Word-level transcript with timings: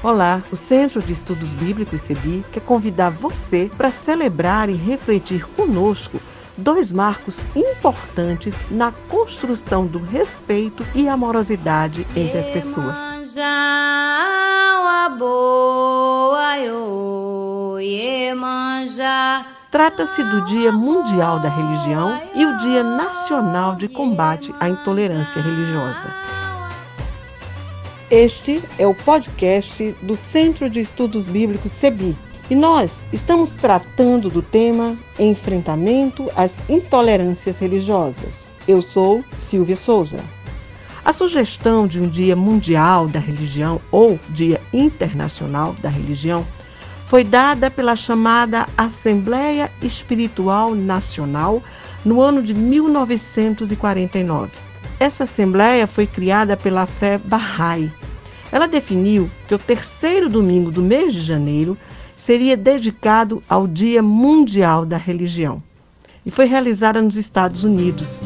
Olá, 0.00 0.40
o 0.52 0.56
Centro 0.56 1.02
de 1.02 1.12
Estudos 1.12 1.50
Bíblicos 1.54 2.00
CEBI 2.02 2.44
quer 2.52 2.60
convidar 2.60 3.10
você 3.10 3.68
para 3.76 3.90
celebrar 3.90 4.68
e 4.68 4.74
refletir 4.74 5.44
conosco 5.56 6.20
dois 6.56 6.92
marcos 6.92 7.44
importantes 7.56 8.64
na 8.70 8.92
construção 9.08 9.86
do 9.86 9.98
respeito 9.98 10.86
e 10.94 11.08
amorosidade 11.08 12.06
entre 12.14 12.38
as 12.38 12.46
pessoas. 12.46 12.96
Trata-se 19.68 20.22
do 20.22 20.44
Dia 20.44 20.70
Mundial 20.70 21.40
da 21.40 21.48
Religião 21.48 22.20
e 22.36 22.46
o 22.46 22.56
Dia 22.58 22.84
Nacional 22.84 23.74
de 23.74 23.88
Combate 23.88 24.54
à 24.60 24.68
Intolerância 24.68 25.42
Religiosa. 25.42 26.47
Este 28.10 28.62
é 28.78 28.86
o 28.86 28.94
podcast 28.94 29.94
do 30.00 30.16
Centro 30.16 30.70
de 30.70 30.80
Estudos 30.80 31.28
Bíblicos 31.28 31.72
CEBI 31.72 32.16
e 32.48 32.54
nós 32.54 33.06
estamos 33.12 33.50
tratando 33.50 34.30
do 34.30 34.40
tema 34.40 34.96
Enfrentamento 35.18 36.30
às 36.34 36.66
Intolerâncias 36.70 37.58
Religiosas. 37.58 38.48
Eu 38.66 38.80
sou 38.80 39.22
Silvia 39.38 39.76
Souza. 39.76 40.24
A 41.04 41.12
sugestão 41.12 41.86
de 41.86 42.00
um 42.00 42.08
Dia 42.08 42.34
Mundial 42.34 43.08
da 43.08 43.18
Religião 43.18 43.78
ou 43.92 44.18
Dia 44.30 44.58
Internacional 44.72 45.76
da 45.82 45.90
Religião 45.90 46.46
foi 47.08 47.22
dada 47.22 47.70
pela 47.70 47.94
chamada 47.94 48.66
Assembleia 48.74 49.70
Espiritual 49.82 50.74
Nacional 50.74 51.62
no 52.02 52.22
ano 52.22 52.42
de 52.42 52.54
1949. 52.54 54.67
Essa 55.00 55.24
assembleia 55.24 55.86
foi 55.86 56.06
criada 56.06 56.56
pela 56.56 56.84
fé 56.84 57.18
Bahá'í. 57.18 57.90
Ela 58.50 58.66
definiu 58.66 59.30
que 59.46 59.54
o 59.54 59.58
terceiro 59.58 60.28
domingo 60.28 60.70
do 60.70 60.82
mês 60.82 61.12
de 61.12 61.20
janeiro 61.20 61.76
seria 62.16 62.56
dedicado 62.56 63.42
ao 63.48 63.68
Dia 63.68 64.02
Mundial 64.02 64.84
da 64.84 64.96
Religião 64.96 65.62
e 66.26 66.30
foi 66.30 66.46
realizada 66.46 67.00
nos 67.00 67.16
Estados 67.16 67.62
Unidos. 67.62 68.20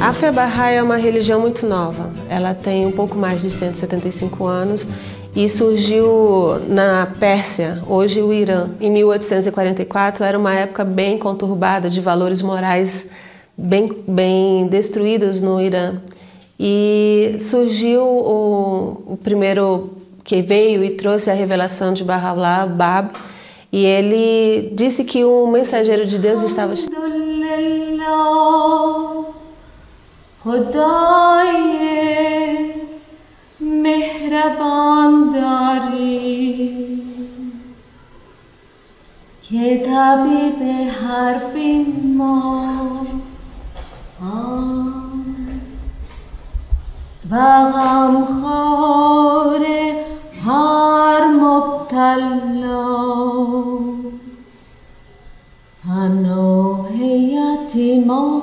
A 0.00 0.12
fé 0.12 0.32
Bahá'í 0.32 0.74
é 0.74 0.82
uma 0.82 0.96
religião 0.96 1.38
muito 1.38 1.64
nova. 1.64 2.10
Ela 2.28 2.52
tem 2.52 2.84
um 2.84 2.90
pouco 2.90 3.16
mais 3.16 3.40
de 3.40 3.52
175 3.52 4.44
anos 4.44 4.88
e 5.34 5.48
surgiu 5.48 6.60
na 6.68 7.06
Pérsia, 7.06 7.80
hoje 7.86 8.20
o 8.20 8.32
Irã. 8.32 8.70
Em 8.80 8.90
1844 8.90 10.24
era 10.24 10.36
uma 10.36 10.52
época 10.52 10.84
bem 10.84 11.18
conturbada 11.18 11.88
de 11.88 12.00
valores 12.00 12.42
morais 12.42 13.08
bem, 13.62 13.92
bem 14.06 14.66
destruídos 14.66 15.40
no 15.40 15.60
Irã. 15.60 16.00
E 16.58 17.38
surgiu 17.40 18.02
o, 18.02 19.14
o 19.14 19.16
primeiro 19.16 19.90
que 20.24 20.42
veio 20.42 20.84
e 20.84 20.90
trouxe 20.90 21.30
a 21.30 21.34
revelação 21.34 21.92
de 21.92 22.04
Bahá'u'lláh, 22.04 22.66
Bab, 22.66 23.10
e 23.72 23.84
ele 23.84 24.70
disse 24.74 25.04
que 25.04 25.24
o 25.24 25.46
mensageiro 25.46 26.06
de 26.06 26.18
Deus 26.18 26.42
estava 26.42 26.74
ורם 47.28 48.24
חורה 48.26 49.82
הר 50.44 51.26
מובטלו, 51.40 52.78
הנוהי 55.84 57.36
יתימו. 57.36 58.40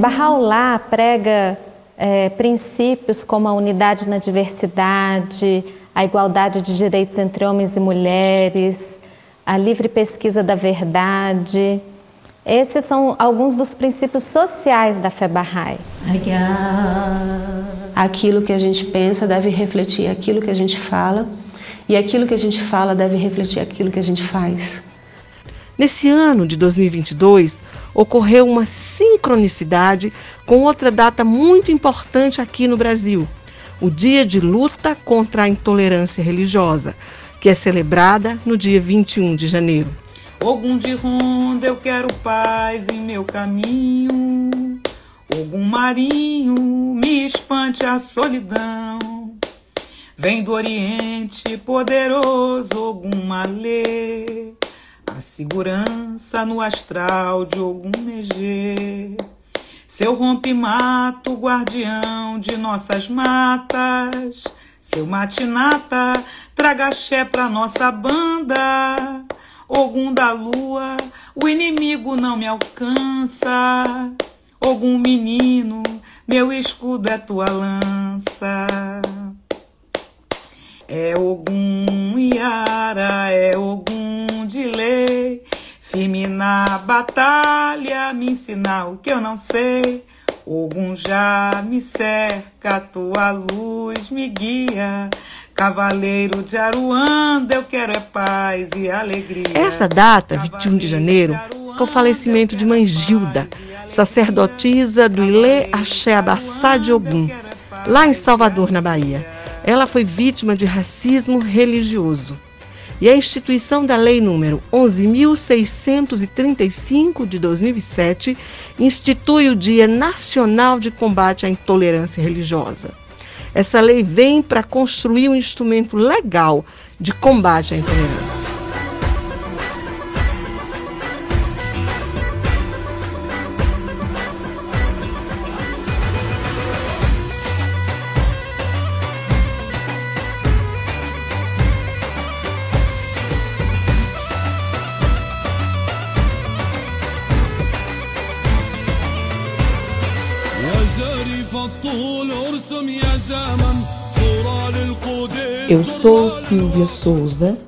Bahá'u'lláh 0.00 0.78
prega 0.88 1.58
é, 1.98 2.30
princípios 2.30 3.22
como 3.22 3.46
a 3.48 3.52
unidade 3.52 4.08
na 4.08 4.16
diversidade, 4.16 5.62
a 5.94 6.04
igualdade 6.04 6.62
de 6.62 6.74
direitos 6.74 7.18
entre 7.18 7.44
homens 7.44 7.76
e 7.76 7.80
mulheres, 7.80 8.98
a 9.44 9.58
livre 9.58 9.88
pesquisa 9.88 10.42
da 10.42 10.54
verdade 10.54 11.82
esses 12.44 12.84
são 12.84 13.14
alguns 13.18 13.54
dos 13.56 13.74
princípios 13.74 14.22
sociais 14.24 14.98
da 14.98 15.10
fé 15.10 15.28
Bahá'í. 15.28 15.78
Aquilo 17.94 18.42
que 18.42 18.52
a 18.52 18.58
gente 18.58 18.84
pensa 18.86 19.26
deve 19.26 19.50
refletir 19.50 20.10
aquilo 20.10 20.40
que 20.40 20.50
a 20.50 20.54
gente 20.54 20.78
fala, 20.78 21.28
e 21.88 21.96
aquilo 21.96 22.26
que 22.26 22.34
a 22.34 22.38
gente 22.38 22.60
fala 22.60 22.94
deve 22.94 23.16
refletir 23.16 23.60
aquilo 23.60 23.90
que 23.90 23.98
a 23.98 24.02
gente 24.02 24.22
faz. 24.22 24.82
Nesse 25.76 26.08
ano 26.08 26.46
de 26.46 26.56
2022, 26.56 27.62
ocorreu 27.94 28.46
uma 28.46 28.64
sincronicidade 28.64 30.12
com 30.46 30.60
outra 30.60 30.90
data 30.90 31.24
muito 31.24 31.72
importante 31.72 32.40
aqui 32.40 32.68
no 32.68 32.76
Brasil, 32.76 33.26
o 33.80 33.90
Dia 33.90 34.24
de 34.24 34.40
Luta 34.40 34.96
contra 35.04 35.44
a 35.44 35.48
Intolerância 35.48 36.22
Religiosa, 36.22 36.94
que 37.40 37.48
é 37.48 37.54
celebrada 37.54 38.38
no 38.44 38.56
dia 38.56 38.80
21 38.80 39.34
de 39.34 39.48
janeiro. 39.48 39.88
Ogum 40.42 40.78
de 40.78 40.94
ronda, 40.94 41.66
eu 41.66 41.76
quero 41.76 42.12
paz 42.14 42.88
em 42.88 42.98
meu 43.02 43.24
caminho. 43.24 44.80
Ogum 45.36 45.64
marinho, 45.64 46.54
me 46.54 47.26
espante 47.26 47.84
a 47.84 47.98
solidão. 47.98 48.98
Vem 50.16 50.42
do 50.42 50.52
Oriente, 50.52 51.58
poderoso 51.58 52.74
Ogum 52.74 53.26
Malê. 53.26 54.54
A 55.06 55.20
segurança 55.20 56.46
no 56.46 56.62
astral 56.62 57.44
de 57.44 57.60
Ogum 57.60 57.92
Megê. 57.98 59.18
Seu 59.86 60.14
rompe-mato, 60.14 61.34
guardião 61.34 62.38
de 62.40 62.56
nossas 62.56 63.10
matas. 63.10 64.44
Seu 64.80 65.06
matinata, 65.06 66.14
traga 66.54 66.86
axé 66.86 67.26
pra 67.26 67.46
nossa 67.50 67.92
banda. 67.92 69.26
Ogum 69.72 70.12
da 70.12 70.32
lua, 70.32 70.96
o 71.40 71.48
inimigo 71.48 72.16
não 72.16 72.36
me 72.36 72.44
alcança. 72.44 73.84
Ogum 74.60 74.98
menino, 74.98 75.80
meu 76.26 76.52
escudo 76.52 77.08
é 77.08 77.16
tua 77.16 77.48
lança. 77.48 78.66
É 80.88 81.16
Ogum 81.16 82.18
Iara, 82.18 83.30
é 83.30 83.56
Ogum 83.56 84.44
de 84.44 84.64
lei. 84.64 85.44
Firme 85.80 86.26
na 86.26 86.64
batalha, 86.78 88.12
me 88.12 88.32
ensinar 88.32 88.88
o 88.88 88.96
que 88.96 89.12
eu 89.12 89.20
não 89.20 89.36
sei. 89.36 90.04
Ogum 90.44 90.96
já 90.96 91.62
me 91.64 91.80
cerca, 91.80 92.80
tua 92.80 93.30
luz 93.30 94.10
me 94.10 94.28
guia. 94.28 95.08
Cavaleiro 95.60 96.42
de 96.42 96.56
Aruanda, 96.56 97.54
eu 97.54 97.62
quero 97.62 97.92
é 97.92 98.00
paz 98.00 98.70
e 98.74 98.90
alegria. 98.90 99.44
Essa 99.52 99.86
data, 99.86 100.38
21 100.38 100.78
de 100.78 100.88
janeiro, 100.88 101.38
foi 101.76 101.86
o 101.86 101.86
falecimento 101.86 102.56
de 102.56 102.64
Mãe 102.64 102.86
Gilda, 102.86 103.46
sacerdotisa 103.86 105.06
do 105.06 105.22
Ilê 105.22 105.68
Axé 105.70 106.14
Abassá 106.14 106.78
de 106.78 106.90
Ogum, 106.90 107.28
lá 107.86 108.06
em 108.06 108.14
Salvador, 108.14 108.72
na 108.72 108.80
Bahia. 108.80 109.22
Ela 109.62 109.84
foi 109.84 110.02
vítima 110.02 110.56
de 110.56 110.64
racismo 110.64 111.38
religioso. 111.38 112.34
E 112.98 113.10
a 113.10 113.14
instituição 113.14 113.84
da 113.84 113.96
Lei 113.96 114.18
número 114.18 114.62
11.635 114.72 117.28
de 117.28 117.38
2007 117.38 118.34
institui 118.78 119.50
o 119.50 119.56
Dia 119.56 119.86
Nacional 119.86 120.80
de 120.80 120.90
Combate 120.90 121.44
à 121.44 121.50
Intolerância 121.50 122.22
Religiosa. 122.22 122.98
Essa 123.54 123.80
lei 123.80 124.02
vem 124.02 124.42
para 124.42 124.62
construir 124.62 125.28
um 125.28 125.34
instrumento 125.34 125.96
legal 125.96 126.64
de 126.98 127.12
combate 127.12 127.74
à 127.74 127.76
intolerância. 127.78 128.29
Eu 155.68 155.84
sou 155.84 156.30
Silvia 156.30 156.86
Souza, 156.86 157.58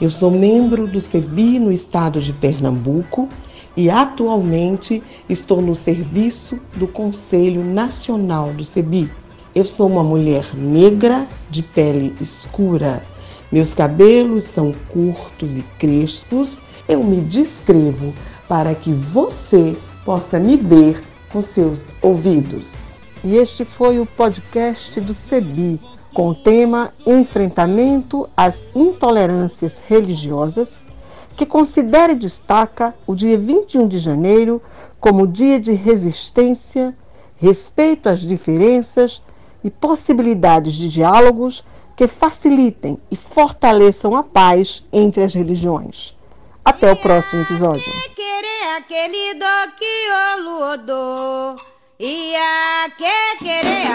eu 0.00 0.10
sou 0.10 0.30
membro 0.30 0.86
do 0.86 1.00
CEBI 1.00 1.58
no 1.58 1.72
estado 1.72 2.20
de 2.20 2.32
Pernambuco 2.34 3.26
e 3.74 3.88
atualmente 3.88 5.02
estou 5.30 5.62
no 5.62 5.74
serviço 5.74 6.58
do 6.74 6.86
Conselho 6.86 7.64
Nacional 7.64 8.52
do 8.52 8.64
CEBI. 8.66 9.10
Eu 9.54 9.64
sou 9.64 9.88
uma 9.88 10.04
mulher 10.04 10.44
negra 10.54 11.26
de 11.48 11.62
pele 11.62 12.14
escura. 12.20 13.02
Meus 13.50 13.72
cabelos 13.72 14.44
são 14.44 14.74
curtos 14.90 15.56
e 15.56 15.62
crespos. 15.78 16.60
Eu 16.86 17.02
me 17.02 17.22
descrevo 17.22 18.12
para 18.46 18.74
que 18.74 18.92
você 18.92 19.74
possa 20.04 20.38
me 20.38 20.56
ver 20.56 21.02
com 21.30 21.40
seus 21.40 21.94
ouvidos. 22.02 22.87
E 23.24 23.36
este 23.36 23.64
foi 23.64 23.98
o 23.98 24.06
podcast 24.06 25.00
do 25.00 25.12
CEBI, 25.12 25.80
com 26.14 26.28
o 26.28 26.34
tema 26.34 26.92
Enfrentamento 27.04 28.28
às 28.36 28.68
Intolerâncias 28.74 29.82
Religiosas, 29.86 30.84
que 31.36 31.44
considera 31.44 32.12
e 32.12 32.16
destaca 32.16 32.94
o 33.06 33.14
dia 33.14 33.36
21 33.36 33.88
de 33.88 33.98
janeiro 33.98 34.62
como 35.00 35.26
dia 35.26 35.58
de 35.58 35.72
resistência, 35.72 36.96
respeito 37.36 38.08
às 38.08 38.20
diferenças 38.20 39.22
e 39.64 39.70
possibilidades 39.70 40.74
de 40.74 40.88
diálogos 40.88 41.64
que 41.96 42.06
facilitem 42.06 42.98
e 43.10 43.16
fortaleçam 43.16 44.16
a 44.16 44.22
paz 44.22 44.84
entre 44.92 45.24
as 45.24 45.34
religiões. 45.34 46.16
Até 46.64 46.92
o 46.92 46.96
próximo 46.96 47.42
episódio. 47.42 47.82
Ia 52.00 52.88
que 52.96 53.44
querer 53.44 53.88